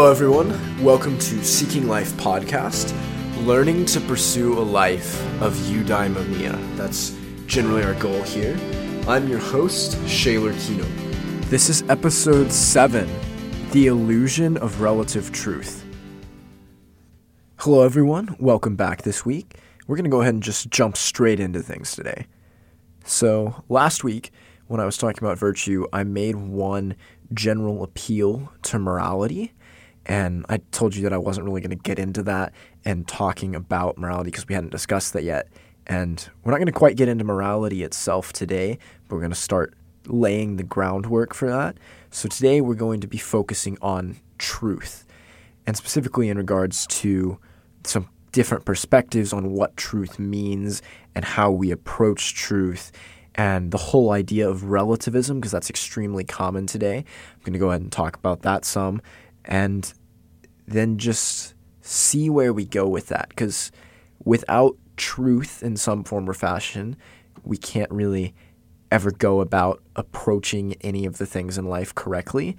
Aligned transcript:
Hello, 0.00 0.10
everyone. 0.10 0.82
Welcome 0.82 1.18
to 1.18 1.44
Seeking 1.44 1.86
Life 1.86 2.12
podcast, 2.12 2.94
learning 3.44 3.84
to 3.84 4.00
pursue 4.00 4.58
a 4.58 4.64
life 4.64 5.20
of 5.42 5.52
eudaimonia. 5.52 6.58
That's 6.78 7.14
generally 7.44 7.82
our 7.82 7.92
goal 7.92 8.22
here. 8.22 8.56
I'm 9.06 9.28
your 9.28 9.40
host, 9.40 9.98
Shaler 10.08 10.54
Kino. 10.54 10.84
This 11.50 11.68
is 11.68 11.82
episode 11.90 12.50
7 12.50 13.10
The 13.72 13.88
Illusion 13.88 14.56
of 14.56 14.80
Relative 14.80 15.30
Truth. 15.32 15.84
Hello, 17.58 17.82
everyone. 17.82 18.36
Welcome 18.40 18.76
back 18.76 19.02
this 19.02 19.26
week. 19.26 19.58
We're 19.86 19.96
going 19.96 20.04
to 20.04 20.10
go 20.10 20.22
ahead 20.22 20.32
and 20.32 20.42
just 20.42 20.70
jump 20.70 20.96
straight 20.96 21.40
into 21.40 21.60
things 21.60 21.94
today. 21.94 22.26
So, 23.04 23.64
last 23.68 24.02
week, 24.02 24.30
when 24.66 24.80
I 24.80 24.86
was 24.86 24.96
talking 24.96 25.22
about 25.22 25.36
virtue, 25.36 25.84
I 25.92 26.04
made 26.04 26.36
one 26.36 26.96
general 27.34 27.82
appeal 27.82 28.50
to 28.62 28.78
morality. 28.78 29.52
And 30.10 30.44
I 30.48 30.56
told 30.72 30.96
you 30.96 31.04
that 31.04 31.12
I 31.12 31.18
wasn't 31.18 31.46
really 31.46 31.60
going 31.60 31.70
to 31.70 31.76
get 31.76 32.00
into 32.00 32.24
that 32.24 32.52
and 32.84 33.06
talking 33.06 33.54
about 33.54 33.96
morality 33.96 34.32
because 34.32 34.48
we 34.48 34.56
hadn't 34.56 34.70
discussed 34.70 35.12
that 35.12 35.22
yet. 35.22 35.46
And 35.86 36.28
we're 36.42 36.50
not 36.50 36.58
going 36.58 36.66
to 36.66 36.72
quite 36.72 36.96
get 36.96 37.08
into 37.08 37.22
morality 37.22 37.84
itself 37.84 38.32
today, 38.32 38.76
but 39.06 39.14
we're 39.14 39.20
going 39.20 39.30
to 39.30 39.36
start 39.36 39.72
laying 40.06 40.56
the 40.56 40.64
groundwork 40.64 41.32
for 41.32 41.48
that. 41.48 41.76
So 42.10 42.28
today 42.28 42.60
we're 42.60 42.74
going 42.74 43.00
to 43.02 43.06
be 43.06 43.18
focusing 43.18 43.78
on 43.80 44.16
truth, 44.36 45.06
and 45.64 45.76
specifically 45.76 46.28
in 46.28 46.36
regards 46.36 46.88
to 46.88 47.38
some 47.84 48.08
different 48.32 48.64
perspectives 48.64 49.32
on 49.32 49.52
what 49.52 49.76
truth 49.76 50.18
means 50.18 50.82
and 51.14 51.24
how 51.24 51.52
we 51.52 51.70
approach 51.70 52.34
truth 52.34 52.90
and 53.36 53.70
the 53.70 53.78
whole 53.78 54.10
idea 54.10 54.48
of 54.48 54.64
relativism, 54.64 55.38
because 55.38 55.52
that's 55.52 55.70
extremely 55.70 56.24
common 56.24 56.66
today. 56.66 56.96
I'm 56.96 57.40
going 57.44 57.52
to 57.52 57.60
go 57.60 57.68
ahead 57.68 57.82
and 57.82 57.92
talk 57.92 58.16
about 58.16 58.42
that 58.42 58.64
some, 58.64 59.00
and 59.44 59.92
then 60.70 60.98
just 60.98 61.54
see 61.82 62.30
where 62.30 62.52
we 62.52 62.64
go 62.64 62.88
with 62.88 63.08
that. 63.08 63.28
Because 63.28 63.70
without 64.24 64.76
truth 64.96 65.62
in 65.62 65.76
some 65.76 66.04
form 66.04 66.28
or 66.28 66.34
fashion, 66.34 66.96
we 67.44 67.56
can't 67.56 67.90
really 67.90 68.34
ever 68.90 69.10
go 69.10 69.40
about 69.40 69.82
approaching 69.96 70.74
any 70.80 71.06
of 71.06 71.18
the 71.18 71.26
things 71.26 71.56
in 71.58 71.66
life 71.66 71.94
correctly. 71.94 72.56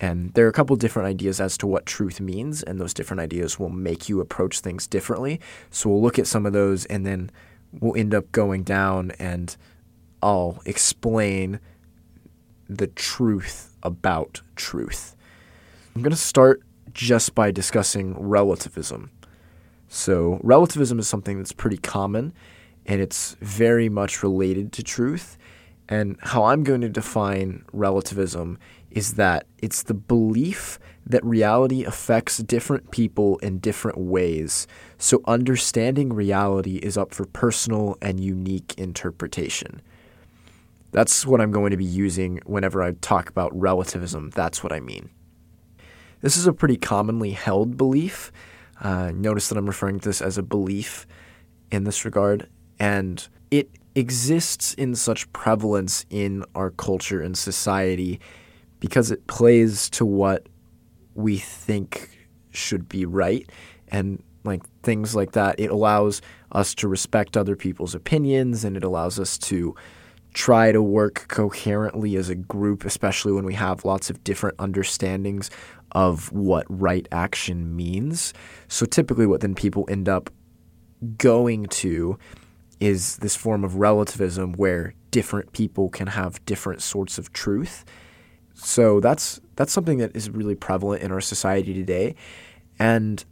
And 0.00 0.32
there 0.34 0.46
are 0.46 0.48
a 0.48 0.52
couple 0.52 0.76
different 0.76 1.08
ideas 1.08 1.40
as 1.40 1.58
to 1.58 1.66
what 1.66 1.84
truth 1.84 2.20
means, 2.20 2.62
and 2.62 2.80
those 2.80 2.94
different 2.94 3.20
ideas 3.20 3.58
will 3.58 3.68
make 3.68 4.08
you 4.08 4.20
approach 4.20 4.60
things 4.60 4.86
differently. 4.86 5.40
So 5.70 5.90
we'll 5.90 6.02
look 6.02 6.18
at 6.18 6.26
some 6.26 6.46
of 6.46 6.54
those, 6.54 6.86
and 6.86 7.04
then 7.04 7.30
we'll 7.72 7.96
end 7.96 8.14
up 8.14 8.32
going 8.32 8.62
down, 8.62 9.12
and 9.18 9.54
I'll 10.22 10.62
explain 10.64 11.60
the 12.68 12.86
truth 12.86 13.76
about 13.82 14.40
truth. 14.56 15.16
I'm 15.94 16.02
going 16.02 16.12
to 16.12 16.16
start 16.16 16.62
just 16.92 17.34
by 17.34 17.50
discussing 17.50 18.14
relativism. 18.18 19.10
So, 19.88 20.40
relativism 20.42 20.98
is 20.98 21.08
something 21.08 21.38
that's 21.38 21.52
pretty 21.52 21.78
common 21.78 22.32
and 22.86 23.00
it's 23.00 23.36
very 23.40 23.88
much 23.88 24.22
related 24.22 24.72
to 24.72 24.82
truth. 24.82 25.36
And 25.88 26.16
how 26.20 26.44
I'm 26.44 26.62
going 26.62 26.80
to 26.82 26.88
define 26.88 27.64
relativism 27.72 28.58
is 28.90 29.14
that 29.14 29.46
it's 29.58 29.82
the 29.82 29.94
belief 29.94 30.78
that 31.06 31.24
reality 31.24 31.84
affects 31.84 32.38
different 32.38 32.92
people 32.92 33.38
in 33.38 33.58
different 33.58 33.98
ways. 33.98 34.68
So, 34.98 35.22
understanding 35.26 36.12
reality 36.12 36.76
is 36.76 36.96
up 36.96 37.12
for 37.12 37.24
personal 37.26 37.96
and 38.00 38.20
unique 38.20 38.74
interpretation. 38.78 39.82
That's 40.92 41.26
what 41.26 41.40
I'm 41.40 41.52
going 41.52 41.70
to 41.70 41.76
be 41.76 41.84
using 41.84 42.40
whenever 42.46 42.82
I 42.82 42.92
talk 42.92 43.28
about 43.28 43.58
relativism. 43.58 44.30
That's 44.30 44.62
what 44.62 44.72
I 44.72 44.80
mean. 44.80 45.10
This 46.20 46.36
is 46.36 46.46
a 46.46 46.52
pretty 46.52 46.76
commonly 46.76 47.32
held 47.32 47.76
belief. 47.76 48.30
Uh, 48.80 49.12
notice 49.14 49.48
that 49.48 49.58
I'm 49.58 49.66
referring 49.66 50.00
to 50.00 50.08
this 50.08 50.22
as 50.22 50.38
a 50.38 50.42
belief 50.42 51.06
in 51.70 51.84
this 51.84 52.04
regard, 52.04 52.48
and 52.78 53.26
it 53.50 53.70
exists 53.94 54.74
in 54.74 54.94
such 54.94 55.32
prevalence 55.32 56.06
in 56.10 56.44
our 56.54 56.70
culture 56.70 57.20
and 57.20 57.36
society 57.36 58.20
because 58.80 59.10
it 59.10 59.26
plays 59.26 59.90
to 59.90 60.06
what 60.06 60.48
we 61.14 61.36
think 61.36 62.28
should 62.50 62.88
be 62.88 63.04
right 63.04 63.48
and 63.88 64.22
like 64.44 64.62
things 64.82 65.14
like 65.14 65.32
that. 65.32 65.58
It 65.58 65.70
allows 65.70 66.22
us 66.52 66.74
to 66.76 66.88
respect 66.88 67.36
other 67.36 67.56
people's 67.56 67.94
opinions 67.94 68.64
and 68.64 68.76
it 68.76 68.84
allows 68.84 69.18
us 69.18 69.36
to 69.38 69.74
try 70.32 70.70
to 70.70 70.80
work 70.80 71.26
coherently 71.28 72.16
as 72.16 72.28
a 72.28 72.34
group, 72.34 72.84
especially 72.84 73.32
when 73.32 73.44
we 73.44 73.54
have 73.54 73.84
lots 73.84 74.10
of 74.10 74.22
different 74.22 74.56
understandings 74.58 75.50
of 75.92 76.32
what 76.32 76.66
right 76.68 77.06
action 77.12 77.74
means. 77.74 78.32
So 78.68 78.86
typically, 78.86 79.26
what 79.26 79.40
then 79.40 79.54
people 79.54 79.86
end 79.88 80.08
up 80.08 80.30
going 81.16 81.66
to 81.66 82.18
is 82.78 83.16
this 83.18 83.36
form 83.36 83.64
of 83.64 83.76
relativism 83.76 84.54
where 84.54 84.94
different 85.10 85.52
people 85.52 85.90
can 85.90 86.06
have 86.06 86.44
different 86.46 86.82
sorts 86.82 87.18
of 87.18 87.32
truth. 87.32 87.84
So 88.54 89.00
that's 89.00 89.40
that's 89.56 89.72
something 89.72 89.98
that 89.98 90.14
is 90.14 90.30
really 90.30 90.54
prevalent 90.54 91.02
in 91.02 91.12
our 91.12 91.20
society 91.20 91.72
today, 91.74 92.14
and 92.78 93.24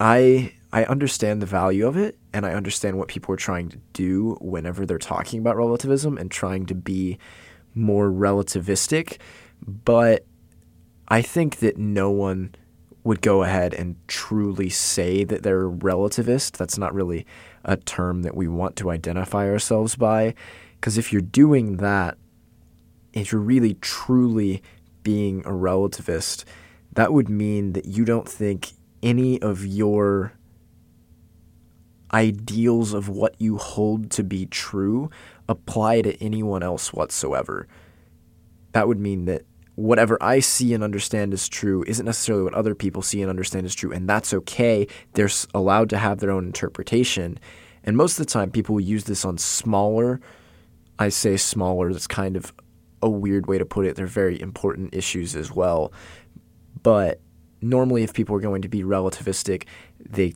I 0.00 0.52
I 0.72 0.84
understand 0.84 1.42
the 1.42 1.46
value 1.46 1.86
of 1.86 1.96
it, 1.96 2.18
and 2.32 2.44
I 2.44 2.52
understand 2.52 2.98
what 2.98 3.08
people 3.08 3.34
are 3.34 3.38
trying 3.38 3.68
to 3.70 3.78
do 3.92 4.36
whenever 4.40 4.84
they're 4.86 4.98
talking 4.98 5.40
about 5.40 5.56
relativism 5.56 6.18
and 6.18 6.30
trying 6.30 6.66
to 6.66 6.74
be 6.74 7.18
more 7.74 8.10
relativistic, 8.10 9.18
but 9.66 10.24
I 11.08 11.22
think 11.22 11.56
that 11.56 11.78
no 11.78 12.10
one 12.10 12.54
would 13.02 13.22
go 13.22 13.42
ahead 13.42 13.72
and 13.72 13.96
truly 14.06 14.68
say 14.68 15.24
that 15.24 15.42
they're 15.42 15.68
relativist. 15.68 16.52
That's 16.52 16.76
not 16.76 16.94
really 16.94 17.26
a 17.64 17.76
term 17.76 18.22
that 18.22 18.36
we 18.36 18.46
want 18.48 18.76
to 18.76 18.90
identify 18.90 19.48
ourselves 19.48 19.96
by. 19.96 20.34
Because 20.74 20.98
if 20.98 21.12
you're 21.12 21.22
doing 21.22 21.78
that, 21.78 22.18
if 23.14 23.32
you're 23.32 23.40
really 23.40 23.74
truly 23.74 24.62
being 25.02 25.40
a 25.40 25.50
relativist, 25.50 26.44
that 26.92 27.12
would 27.12 27.30
mean 27.30 27.72
that 27.72 27.86
you 27.86 28.04
don't 28.04 28.28
think 28.28 28.72
any 29.02 29.40
of 29.40 29.64
your 29.64 30.34
ideals 32.12 32.92
of 32.92 33.08
what 33.08 33.34
you 33.38 33.56
hold 33.58 34.10
to 34.10 34.22
be 34.22 34.46
true 34.46 35.10
apply 35.48 36.02
to 36.02 36.22
anyone 36.22 36.62
else 36.62 36.92
whatsoever. 36.92 37.66
That 38.72 38.88
would 38.88 38.98
mean 38.98 39.24
that 39.26 39.42
whatever 39.78 40.18
I 40.20 40.40
see 40.40 40.74
and 40.74 40.82
understand 40.82 41.32
is 41.32 41.48
true 41.48 41.84
isn't 41.86 42.04
necessarily 42.04 42.42
what 42.42 42.54
other 42.54 42.74
people 42.74 43.00
see 43.00 43.22
and 43.22 43.30
understand 43.30 43.64
is 43.64 43.76
true, 43.76 43.92
and 43.92 44.08
that's 44.08 44.34
okay. 44.34 44.88
They're 45.12 45.30
allowed 45.54 45.88
to 45.90 45.98
have 45.98 46.18
their 46.18 46.32
own 46.32 46.46
interpretation. 46.46 47.38
And 47.84 47.96
most 47.96 48.18
of 48.18 48.26
the 48.26 48.32
time, 48.32 48.50
people 48.50 48.80
use 48.80 49.04
this 49.04 49.24
on 49.24 49.38
smaller, 49.38 50.20
I 50.98 51.10
say 51.10 51.36
smaller, 51.36 51.92
that's 51.92 52.08
kind 52.08 52.36
of 52.36 52.52
a 53.02 53.08
weird 53.08 53.46
way 53.46 53.56
to 53.56 53.64
put 53.64 53.86
it. 53.86 53.94
They're 53.94 54.06
very 54.06 54.40
important 54.40 54.94
issues 54.94 55.36
as 55.36 55.52
well. 55.52 55.92
But 56.82 57.20
normally, 57.60 58.02
if 58.02 58.12
people 58.12 58.34
are 58.34 58.40
going 58.40 58.62
to 58.62 58.68
be 58.68 58.82
relativistic, 58.82 59.66
they 60.00 60.34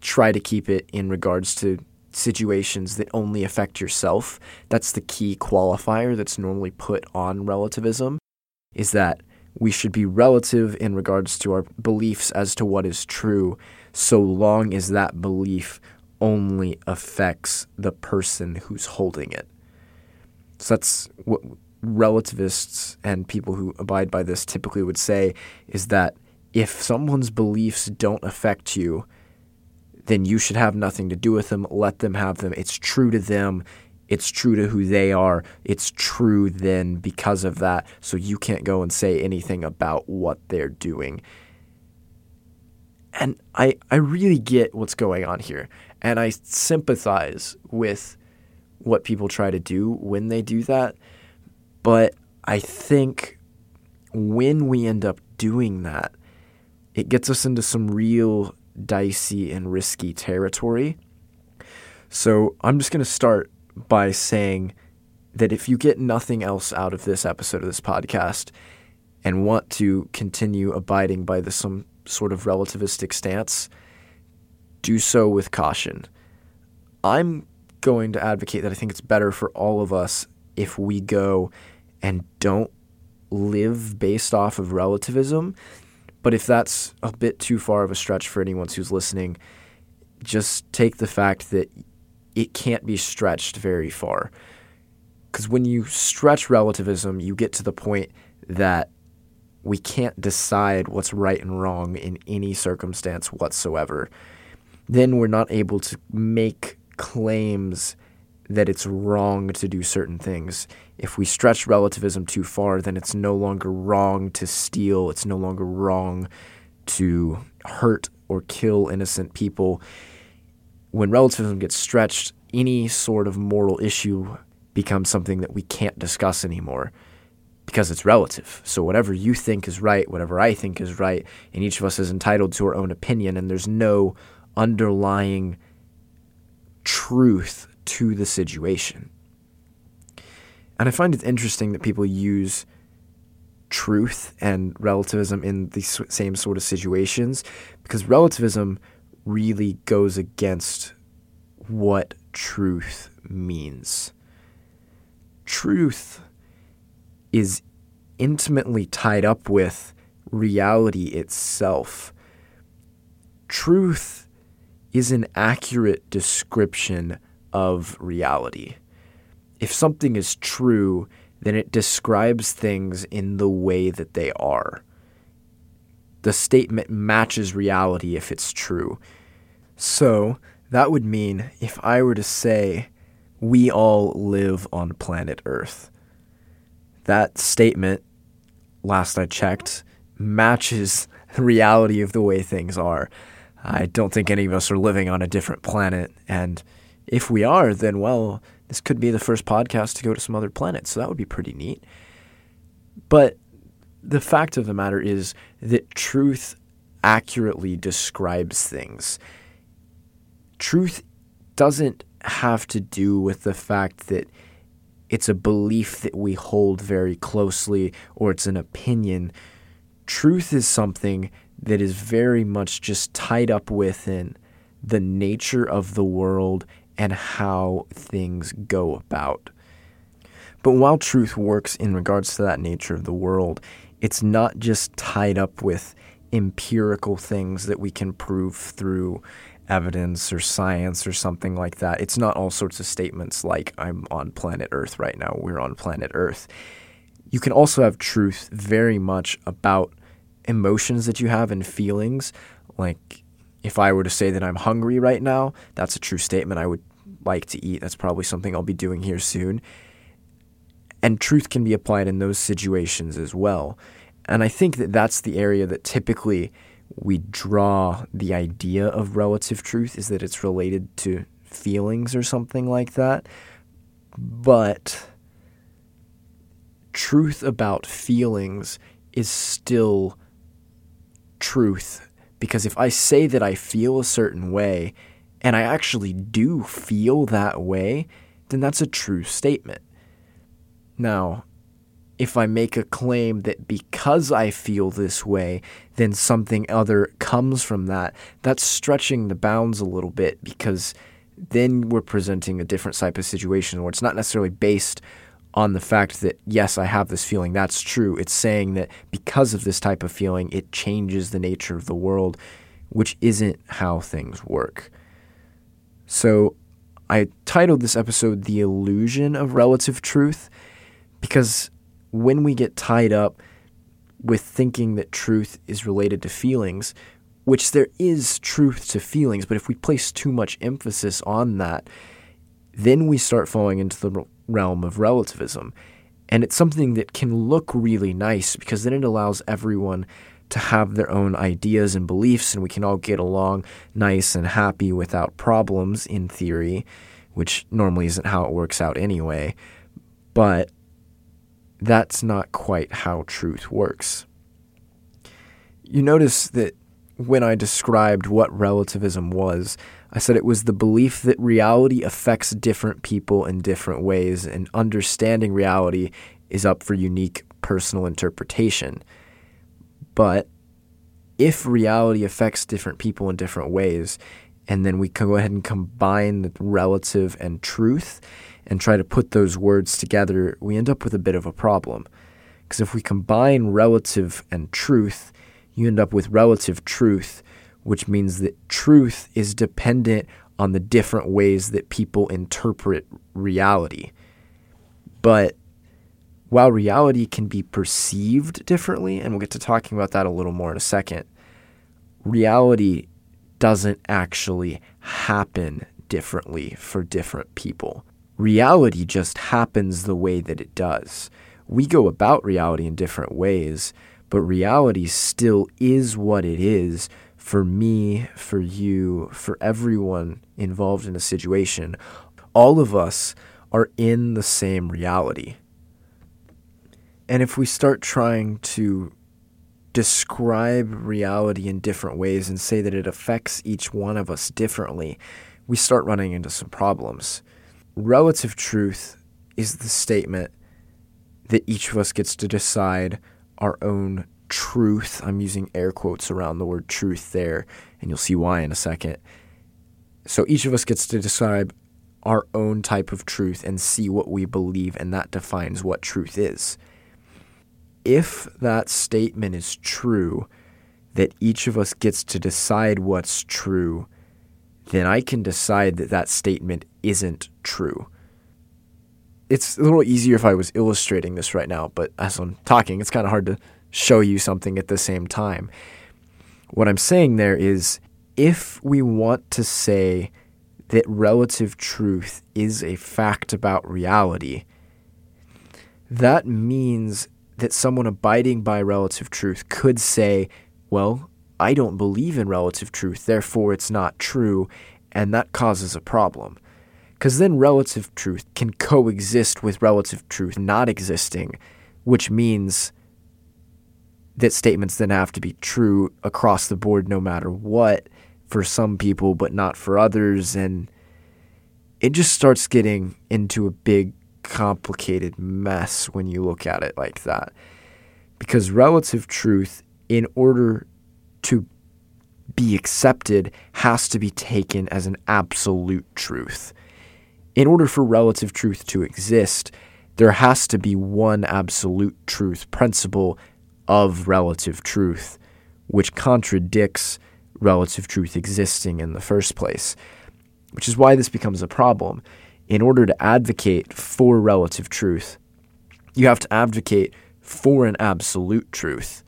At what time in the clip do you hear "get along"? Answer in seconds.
342.96-343.64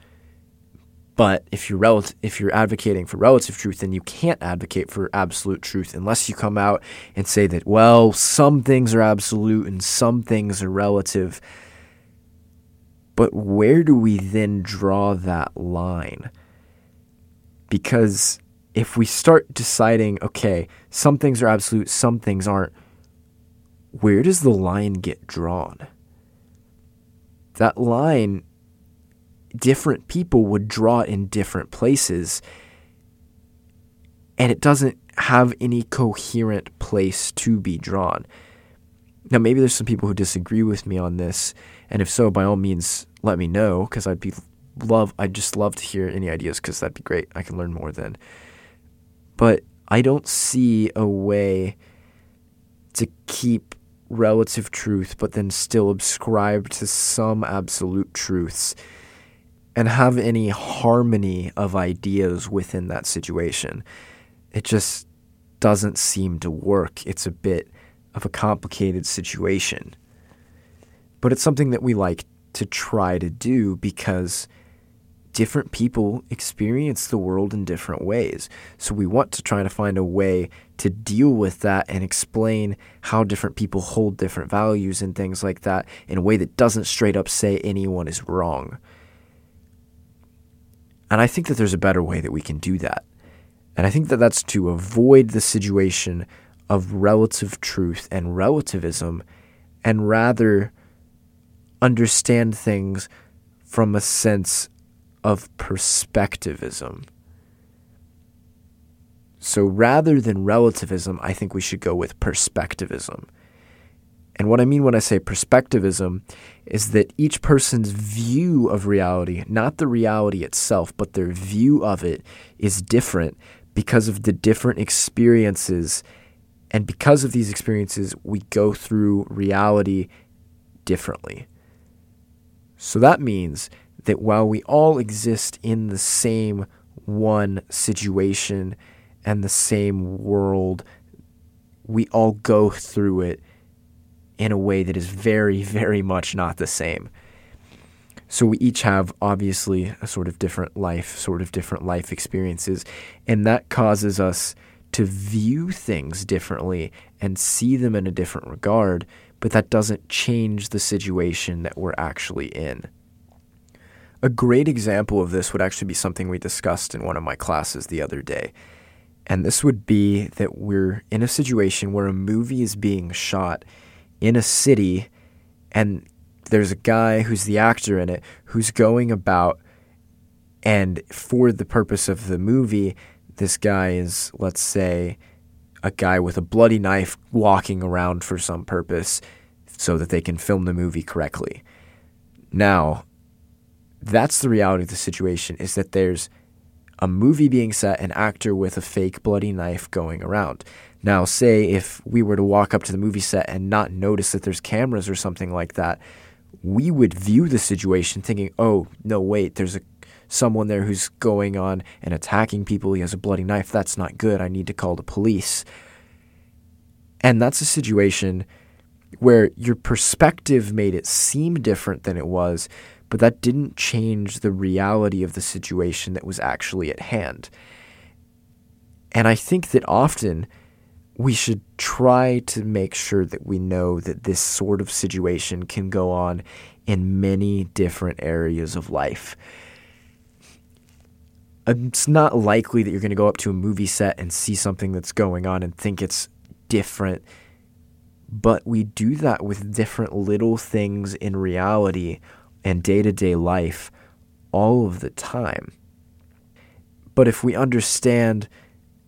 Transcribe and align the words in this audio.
But 1.15 1.47
if 1.53 1.69
you're 1.69 1.79
rel- 1.79 2.05
if 2.23 2.41
you're 2.41 2.55
advocating 2.55 3.07
for 3.07 3.19
relative 3.19 3.59
truth, 3.59 3.81
then 3.81 3.93
you 3.93 4.01
can't 4.01 4.43
advocate 4.43 4.91
for 4.91 5.11
absolute 5.13 5.61
truth 5.61 5.95
unless 5.95 6.29
you 6.29 6.35
come 6.35 6.57
out 6.57 6.83
and 7.15 7.27
say 7.27 7.47
that 7.49 7.67
well, 7.67 8.13
some 8.13 8.63
things 8.63 8.95
are 8.95 9.03
absolute 9.03 9.67
and 9.67 9.83
some 9.83 10.23
things 10.23 10.63
are 10.63 10.71
relative. 10.71 11.41
But 13.15 13.35
where 13.35 13.83
do 13.83 13.95
we 13.95 14.19
then 14.19 14.63
draw 14.63 15.15
that 15.15 15.55
line? 15.55 16.31
Because 17.69 18.39
if 18.75 18.97
we 18.97 19.05
start 19.05 19.53
deciding, 19.53 20.19
okay, 20.23 20.67
some 20.91 21.19
things 21.19 21.43
are 21.43 21.49
absolute, 21.49 21.91
some 21.91 22.19
things 22.19 22.49
aren't, 22.49 22.73
where 23.91 24.23
does 24.23 24.41
the 24.41 24.51
line 24.51 24.95
get 24.95 25.27
drawn? 25.27 25.77
That 27.55 27.77
line, 27.77 28.45
different 29.57 30.09
people 30.09 30.47
would 30.47 30.69
draw 30.69 31.01
in 31.01 31.27
different 31.27 31.71
places, 31.71 32.43
and 34.39 34.51
it 34.51 34.61
doesn't 34.61 34.99
have 35.19 35.53
any 35.61 35.83
coherent 35.83 36.77
place 36.79 37.33
to 37.33 37.61
be 37.61 37.79
drawn. 37.79 38.27
Now, 39.31 39.39
maybe 39.39 39.61
there's 39.61 39.75
some 39.75 39.87
people 39.87 40.09
who 40.09 40.15
disagree 40.15 40.63
with 40.63 40.87
me 40.87 40.99
on 40.99 41.17
this, 41.17 41.55
and 41.91 42.03
if 42.03 42.09
so, 42.09 42.31
by 42.31 42.45
all 42.45 42.57
means, 42.57 43.07
let 43.23 43.39
me 43.39 43.47
know 43.47 43.85
because 43.85 44.07
I'd 44.07 44.21
be 44.21 44.33
love. 44.85 45.15
I'd 45.19 45.35
just 45.35 45.57
love 45.57 45.77
to 45.77 45.85
hear 45.85 46.09
any 46.09 46.31
ideas 46.31 46.59
because 46.59 46.81
that'd 46.81 46.95
be 46.95 47.03
great. 47.03 47.29
I 47.35 47.43
can 47.43 47.57
learn 47.57 47.73
more 47.73 47.93
then. 47.93 48.17
But 49.37 49.63
I 49.89 50.03
don't 50.03 50.27
see 50.27 50.91
a 50.97 51.07
way 51.07 51.77
to 52.95 53.07
keep 53.27 53.75
relative 54.09 54.71
truth, 54.71 55.17
but 55.19 55.33
then 55.33 55.51
still 55.51 55.91
ascribe 55.91 56.69
to 56.71 56.87
some 56.87 57.45
absolute 57.45 58.13
truths 58.13 58.75
and 59.75 59.89
have 59.89 60.19
any 60.19 60.49
harmony 60.49 61.51
of 61.57 61.75
ideas 61.75 62.49
within 62.49 62.89
that 62.89 63.07
situation. 63.07 63.83
It 64.53 64.65
just 64.65 65.07
doesn't 65.61 65.99
seem 65.99 66.39
to 66.41 66.51
work. 66.51 67.07
It's 67.07 67.27
a 67.27 67.31
bit 67.31 67.69
of 68.15 68.25
a 68.25 68.29
complicated 68.29 69.07
situation. 69.07 69.95
But 71.21 71.33
it's 71.33 71.43
something 71.43 71.71
that 71.71 71.83
we 71.83 71.95
like 71.95 72.25
to 72.55 72.67
try 72.67 73.19
to 73.19 73.31
do 73.31 73.77
because 73.77 74.49
different 75.33 75.73
people 75.73 76.23
experience 76.29 77.07
the 77.07 77.17
world 77.17 77.55
in 77.55 77.65
different 77.65 78.05
ways. 78.05 78.49
So 78.77 78.95
we 78.95 79.07
want 79.07 79.33
to 79.33 79.43
try 79.43 79.63
to 79.63 79.71
find 79.71 79.97
a 79.97 80.05
way 80.05 80.51
to 80.77 80.91
deal 80.91 81.31
with 81.31 81.61
that 81.61 81.87
and 81.89 82.05
explain 82.05 82.77
how 83.01 83.25
different 83.25 83.57
people 83.57 83.81
hold 83.81 84.17
different 84.17 84.51
values 84.51 85.01
and 85.01 85.15
things 85.15 85.43
like 85.43 85.63
that 85.63 85.87
in 86.09 86.19
a 86.19 86.23
way 86.23 86.37
that 86.37 86.57
doesn't 86.57 86.85
straight 86.85 87.17
up 87.17 87.29
say 87.29 87.59
anyone 87.59 88.09
is 88.09 88.29
wrong. 88.29 88.79
And 91.13 91.21
I 91.21 91.27
think 91.27 91.49
that 91.49 91.59
there's 91.59 91.75
a 91.75 91.79
better 91.79 92.03
way 92.03 92.23
that 92.23 92.33
we 92.33 92.41
can 92.41 92.57
do 92.57 92.79
that. 92.79 93.05
And 93.77 93.87
I 93.87 93.91
think 93.91 94.09
that 94.09 94.17
that's 94.17 94.43
to 94.45 94.71
avoid 94.71 95.29
the 95.29 95.43
situation 95.43 96.27
of 96.71 96.95
relative 96.95 97.61
truth 97.61 98.09
and 98.11 98.35
relativism 98.35 99.23
and 99.85 100.09
rather 100.09 100.73
understand 101.83 102.57
things 102.57 103.11
from 103.63 103.95
a 103.95 104.01
sense 104.01 104.71
of 105.23 105.55
perspectivism. 105.59 107.05
So 109.39 109.65
rather 109.65 110.19
than 110.19 110.45
relativism, 110.45 111.21
I 111.23 111.35
think 111.35 111.53
we 111.53 111.61
should 111.61 111.81
go 111.81 111.95
with 111.95 112.19
perspectivism. 112.21 113.27
And 114.37 114.49
what 114.49 114.61
I 114.61 114.65
mean 114.65 114.83
when 114.83 114.95
I 114.95 114.99
say 114.99 115.19
perspectivism 115.19 116.23
is 116.67 116.93
that 116.93 117.13
each 117.17 117.43
person's 117.43 117.91
view 117.91 118.69
of 118.69 118.87
reality, 118.87 119.45
not 119.47 119.77
the 119.77 119.87
reality 119.87 120.43
itself, 120.43 120.97
but 120.97 121.13
their 121.13 121.31
view 121.31 121.85
of 121.85 122.03
it, 122.03 122.23
is 122.59 122.81
different 122.81 123.37
because 123.75 124.09
of 124.09 124.23
the 124.23 124.33
different 124.33 124.79
experiences. 124.79 126.03
And 126.71 126.87
because 126.87 127.25
of 127.25 127.33
these 127.33 127.51
experiences, 127.51 128.15
we 128.23 128.41
go 128.51 128.73
through 128.73 129.27
reality 129.29 130.09
differently. 130.85 131.47
So 132.77 132.99
that 132.99 133.21
means 133.21 133.71
that 134.05 134.21
while 134.21 134.49
we 134.49 134.63
all 134.63 134.99
exist 134.99 135.59
in 135.63 135.89
the 135.89 135.99
same 135.99 136.67
one 137.05 137.63
situation 137.69 138.77
and 139.25 139.45
the 139.45 139.49
same 139.49 140.19
world, 140.19 140.85
we 141.87 142.07
all 142.09 142.33
go 142.33 142.71
through 142.71 143.21
it 143.21 143.41
in 144.39 144.53
a 144.53 144.59
way 144.59 144.83
that 144.83 144.97
is 144.97 145.07
very, 145.07 145.63
very 145.63 146.03
much 146.03 146.35
not 146.35 146.57
the 146.57 146.67
same. 146.67 147.09
So 148.29 148.47
we 148.47 148.59
each 148.59 148.83
have 148.83 149.13
obviously 149.21 149.95
a 150.01 150.07
sort 150.07 150.27
of 150.27 150.39
different 150.39 150.77
life, 150.77 151.19
sort 151.19 151.43
of 151.43 151.53
different 151.53 151.85
life 151.85 152.13
experiences, 152.13 152.85
and 153.27 153.47
that 153.47 153.69
causes 153.69 154.19
us 154.19 154.55
to 154.93 155.05
view 155.05 155.71
things 155.71 156.25
differently 156.25 156.93
and 157.21 157.39
see 157.39 157.77
them 157.77 157.95
in 157.95 158.07
a 158.07 158.11
different 158.11 158.49
regard, 158.49 159.07
but 159.41 159.53
that 159.53 159.71
doesn't 159.71 160.09
change 160.09 160.71
the 160.71 160.79
situation 160.79 161.63
that 161.63 161.77
we're 161.77 161.95
actually 161.99 162.47
in. 162.49 162.85
A 164.23 164.29
great 164.29 164.69
example 164.69 165.21
of 165.21 165.31
this 165.31 165.53
would 165.53 165.63
actually 165.63 165.89
be 165.89 165.95
something 165.95 166.29
we 166.29 166.39
discussed 166.39 166.95
in 166.95 167.05
one 167.05 167.17
of 167.17 167.23
my 167.23 167.35
classes 167.35 167.89
the 167.89 168.01
other 168.01 168.23
day. 168.23 168.53
And 169.27 169.45
this 169.45 169.65
would 169.65 169.85
be 169.85 170.29
that 170.37 170.59
we're 170.59 171.03
in 171.11 171.23
a 171.23 171.29
situation 171.29 171.93
where 171.93 172.07
a 172.07 172.13
movie 172.13 172.63
is 172.63 172.77
being 172.77 173.11
shot 173.11 173.65
in 174.23 174.37
a 174.37 174.43
city 174.43 175.09
and 175.73 176.07
there's 176.51 176.71
a 176.71 176.77
guy 176.77 177.23
who's 177.23 177.45
the 177.45 177.59
actor 177.59 177.99
in 177.99 178.09
it 178.09 178.23
who's 178.47 178.71
going 178.71 179.11
about 179.11 179.59
and 180.63 181.03
for 181.09 181.51
the 181.51 181.65
purpose 181.65 182.09
of 182.09 182.29
the 182.29 182.39
movie 182.39 182.95
this 183.37 183.57
guy 183.57 183.91
is 183.91 184.31
let's 184.39 184.61
say 184.61 185.19
a 185.83 185.91
guy 185.91 186.21
with 186.21 186.39
a 186.39 186.43
bloody 186.43 186.79
knife 186.79 187.19
walking 187.33 187.83
around 187.83 188.23
for 188.23 188.39
some 188.39 188.65
purpose 188.65 189.21
so 189.67 189.99
that 189.99 190.11
they 190.11 190.21
can 190.21 190.37
film 190.37 190.65
the 190.65 190.73
movie 190.73 191.03
correctly. 191.03 191.63
Now, 192.53 193.05
that's 194.01 194.41
the 194.41 194.49
reality 194.49 194.85
of 194.85 194.91
the 194.91 194.97
situation 194.97 195.57
is 195.57 195.75
that 195.75 195.93
there's 195.93 196.29
a 197.03 197.09
movie 197.09 197.49
being 197.49 197.73
set, 197.73 197.99
an 197.99 198.13
actor 198.13 198.55
with 198.55 198.77
a 198.77 198.81
fake 198.81 199.25
bloody 199.25 199.51
knife 199.51 199.91
going 199.91 200.23
around. 200.23 200.65
Now, 201.03 201.25
say 201.25 201.65
if 201.65 202.01
we 202.07 202.23
were 202.23 202.37
to 202.37 202.45
walk 202.45 202.73
up 202.73 202.85
to 202.85 202.93
the 202.93 202.97
movie 202.97 203.19
set 203.19 203.51
and 203.51 203.69
not 203.69 203.91
notice 203.91 204.31
that 204.31 204.43
there's 204.43 204.61
cameras 204.61 205.09
or 205.09 205.17
something 205.17 205.53
like 205.53 205.73
that, 205.73 205.99
we 206.63 206.93
would 206.93 207.13
view 207.13 207.49
the 207.49 207.59
situation 207.59 208.23
thinking, 208.23 208.51
"Oh, 208.57 208.87
no, 209.03 209.21
wait, 209.21 209.57
there's 209.57 209.75
a 209.75 209.81
someone 210.29 210.69
there 210.69 210.85
who's 210.85 211.09
going 211.09 211.57
on 211.57 211.83
and 212.03 212.15
attacking 212.15 212.65
people. 212.65 212.93
He 212.93 213.01
has 213.01 213.13
a 213.13 213.19
bloody 213.19 213.43
knife. 213.43 213.73
That's 213.73 213.99
not 213.99 214.17
good. 214.17 214.41
I 214.41 214.47
need 214.47 214.69
to 214.69 214.73
call 214.73 214.95
the 214.95 215.03
police." 215.03 215.65
And 217.21 217.43
that's 217.43 217.61
a 217.61 217.65
situation 217.65 218.45
where 219.19 219.51
your 219.57 219.75
perspective 219.75 220.73
made 220.73 220.95
it 220.95 221.07
seem 221.07 221.55
different 221.55 222.05
than 222.05 222.17
it 222.17 222.29
was, 222.29 222.69
but 223.13 223.21
that 223.21 223.43
didn't 223.43 223.77
change 223.77 224.41
the 224.41 224.51
reality 224.51 225.23
of 225.23 225.35
the 225.35 225.43
situation 225.43 226.15
that 226.15 226.25
was 226.25 226.41
actually 226.41 226.91
at 226.91 226.99
hand. 226.99 227.51
And 229.15 229.29
I 229.29 229.35
think 229.35 229.69
that 229.73 229.87
often 229.87 230.47
we 231.19 231.35
should 231.35 231.61
try 231.77 232.39
to 232.47 232.65
make 232.65 232.95
sure 232.95 233.27
that 233.27 233.47
we 233.47 233.59
know 233.59 234.01
that 234.01 234.25
this 234.25 234.41
sort 234.41 234.81
of 234.81 234.91
situation 234.91 235.67
can 235.67 235.91
go 235.91 236.11
on 236.11 236.43
in 236.87 237.21
many 237.21 237.65
different 237.65 238.19
areas 238.23 238.77
of 238.77 238.89
life. 238.89 239.37
Um, 241.67 241.89
it's 241.89 242.09
not 242.09 242.35
likely 242.35 242.83
that 242.83 242.91
you're 242.91 242.99
going 242.99 243.11
to 243.11 243.15
go 243.15 243.29
up 243.29 243.37
to 243.37 243.51
a 243.51 243.53
movie 243.53 243.85
set 243.85 244.19
and 244.19 244.33
see 244.33 244.55
something 244.55 244.93
that's 244.93 245.13
going 245.13 245.47
on 245.47 245.63
and 245.63 245.77
think 245.77 246.01
it's 246.01 246.31
different, 246.69 247.23
but 248.31 248.67
we 248.67 248.85
do 248.85 249.17
that 249.17 249.45
with 249.45 249.75
different 249.75 250.15
little 250.15 250.57
things 250.57 251.13
in 251.13 251.37
reality 251.37 252.19
and 252.65 252.83
day 252.83 253.03
to 253.03 253.13
day 253.13 253.35
life 253.35 253.91
all 254.53 254.87
of 254.87 255.01
the 255.01 255.11
time. 255.11 255.73
But 257.15 257.29
if 257.29 257.43
we 257.45 257.55
understand 257.55 258.49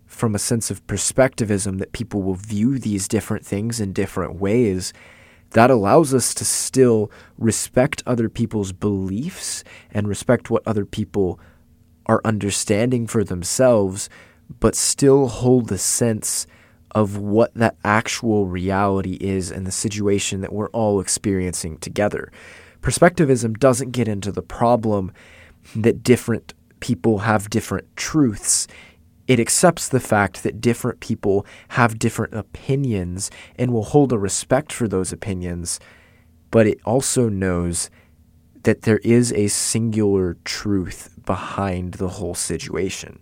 from 0.06 0.34
a 0.34 0.38
sense 0.38 0.70
of 0.70 0.86
perspectivism 0.86 1.78
that 1.78 1.92
people 1.92 2.22
will 2.22 2.34
view 2.34 2.78
these 2.78 3.08
different 3.08 3.44
things 3.44 3.80
in 3.80 3.92
different 3.92 4.36
ways, 4.36 4.92
that 5.50 5.70
allows 5.70 6.12
us 6.12 6.34
to 6.34 6.44
still 6.44 7.10
respect 7.38 8.02
other 8.06 8.28
people's 8.28 8.72
beliefs 8.72 9.64
and 9.90 10.08
respect 10.08 10.50
what 10.50 10.66
other 10.66 10.84
people 10.84 11.40
are 12.06 12.20
understanding 12.24 13.06
for 13.06 13.24
themselves, 13.24 14.08
but 14.60 14.74
still 14.74 15.28
hold 15.28 15.68
the 15.68 15.78
sense 15.78 16.46
of 16.94 17.16
what 17.16 17.52
that 17.54 17.76
actual 17.84 18.46
reality 18.46 19.14
is 19.20 19.50
and 19.50 19.66
the 19.66 19.72
situation 19.72 20.42
that 20.42 20.52
we're 20.52 20.70
all 20.70 21.00
experiencing 21.00 21.78
together. 21.78 22.30
Perspectivism 22.84 23.54
doesn't 23.54 23.92
get 23.92 24.08
into 24.08 24.30
the 24.30 24.42
problem 24.42 25.10
that 25.74 26.02
different 26.02 26.52
people 26.80 27.20
have 27.20 27.48
different 27.48 27.96
truths. 27.96 28.68
It 29.26 29.40
accepts 29.40 29.88
the 29.88 30.00
fact 30.00 30.42
that 30.42 30.60
different 30.60 31.00
people 31.00 31.46
have 31.68 31.98
different 31.98 32.34
opinions 32.34 33.30
and 33.56 33.72
will 33.72 33.84
hold 33.84 34.12
a 34.12 34.18
respect 34.18 34.70
for 34.70 34.86
those 34.86 35.14
opinions, 35.14 35.80
but 36.50 36.66
it 36.66 36.78
also 36.84 37.30
knows 37.30 37.88
that 38.64 38.82
there 38.82 38.98
is 38.98 39.32
a 39.32 39.48
singular 39.48 40.36
truth 40.44 41.08
behind 41.24 41.94
the 41.94 42.08
whole 42.08 42.34
situation. 42.34 43.18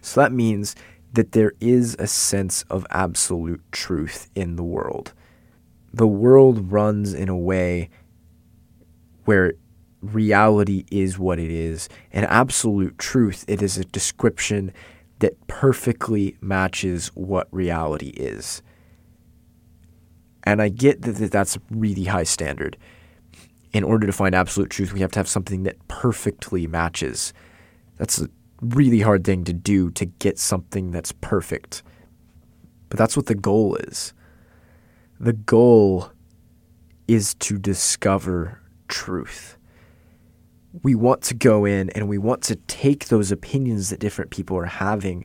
So 0.00 0.20
that 0.20 0.30
means 0.30 0.76
that 1.14 1.32
there 1.32 1.54
is 1.58 1.96
a 1.98 2.06
sense 2.06 2.62
of 2.70 2.86
absolute 2.90 3.64
truth 3.72 4.30
in 4.36 4.54
the 4.54 4.62
world. 4.62 5.14
The 5.92 6.06
world 6.06 6.70
runs 6.70 7.12
in 7.12 7.28
a 7.28 7.36
way 7.36 7.90
where 9.26 9.54
reality 10.00 10.84
is 10.90 11.18
what 11.18 11.38
it 11.38 11.50
is. 11.50 11.88
And 12.12 12.26
absolute 12.26 12.98
truth, 12.98 13.44
it 13.48 13.62
is 13.62 13.76
a 13.76 13.84
description 13.84 14.72
that 15.18 15.46
perfectly 15.46 16.36
matches 16.40 17.08
what 17.14 17.48
reality 17.50 18.10
is. 18.10 18.62
And 20.44 20.62
I 20.62 20.68
get 20.68 21.02
that 21.02 21.30
that's 21.30 21.56
a 21.56 21.60
really 21.70 22.04
high 22.04 22.24
standard. 22.24 22.76
In 23.72 23.82
order 23.82 24.06
to 24.06 24.12
find 24.12 24.34
absolute 24.34 24.70
truth, 24.70 24.92
we 24.92 25.00
have 25.00 25.10
to 25.12 25.18
have 25.18 25.28
something 25.28 25.64
that 25.64 25.88
perfectly 25.88 26.66
matches. 26.66 27.32
That's 27.96 28.20
a 28.20 28.28
really 28.60 29.00
hard 29.00 29.24
thing 29.24 29.44
to 29.44 29.52
do 29.52 29.90
to 29.90 30.04
get 30.06 30.38
something 30.38 30.92
that's 30.92 31.12
perfect. 31.12 31.82
But 32.88 32.98
that's 32.98 33.16
what 33.16 33.26
the 33.26 33.34
goal 33.34 33.74
is. 33.76 34.14
The 35.18 35.32
goal 35.32 36.10
is 37.08 37.34
to 37.34 37.58
discover 37.58 38.60
truth. 38.88 39.56
We 40.82 40.94
want 40.94 41.22
to 41.22 41.34
go 41.34 41.64
in 41.64 41.90
and 41.90 42.08
we 42.08 42.18
want 42.18 42.42
to 42.44 42.56
take 42.56 43.08
those 43.08 43.32
opinions 43.32 43.90
that 43.90 44.00
different 44.00 44.30
people 44.30 44.56
are 44.58 44.66
having 44.66 45.24